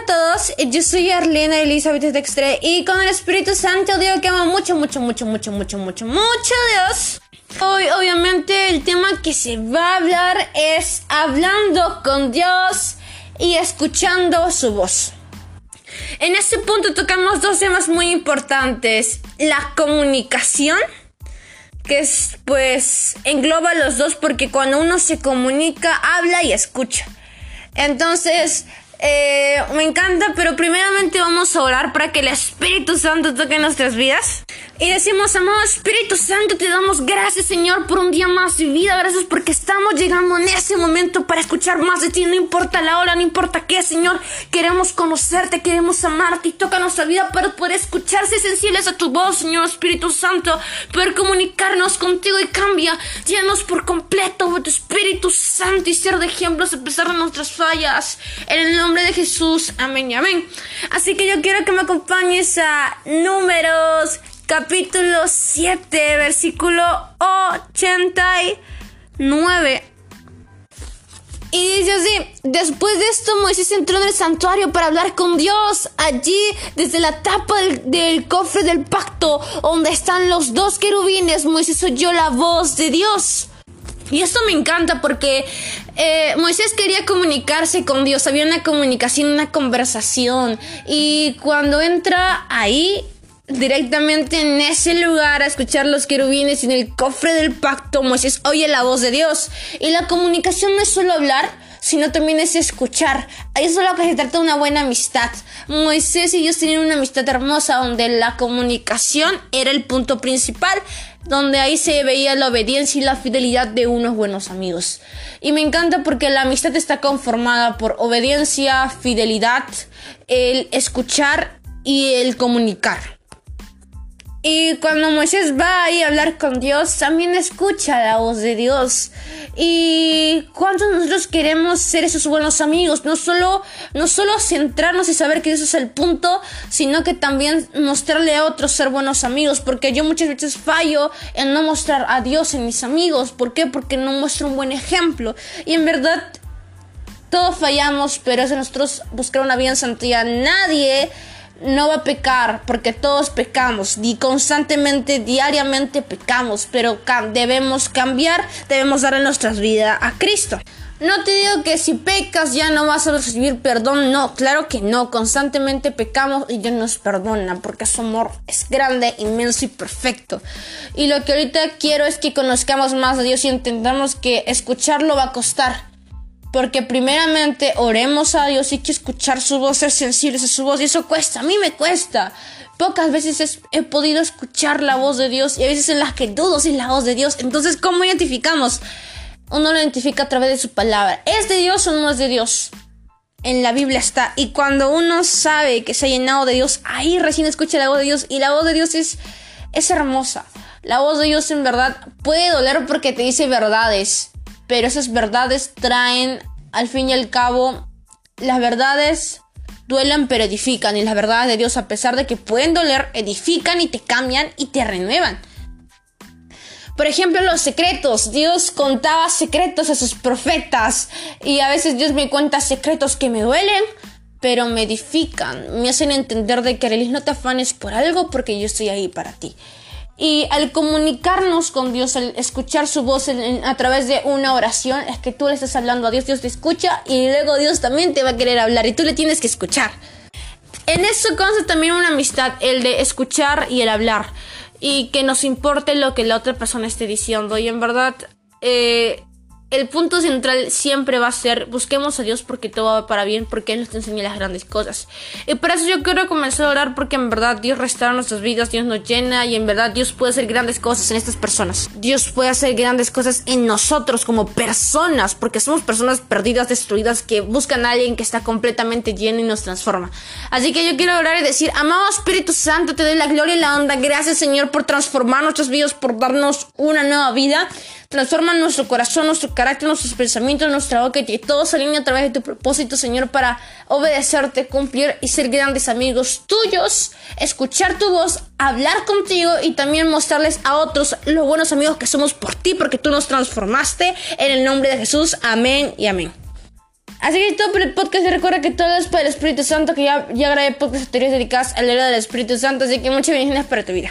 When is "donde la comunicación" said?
107.76-109.34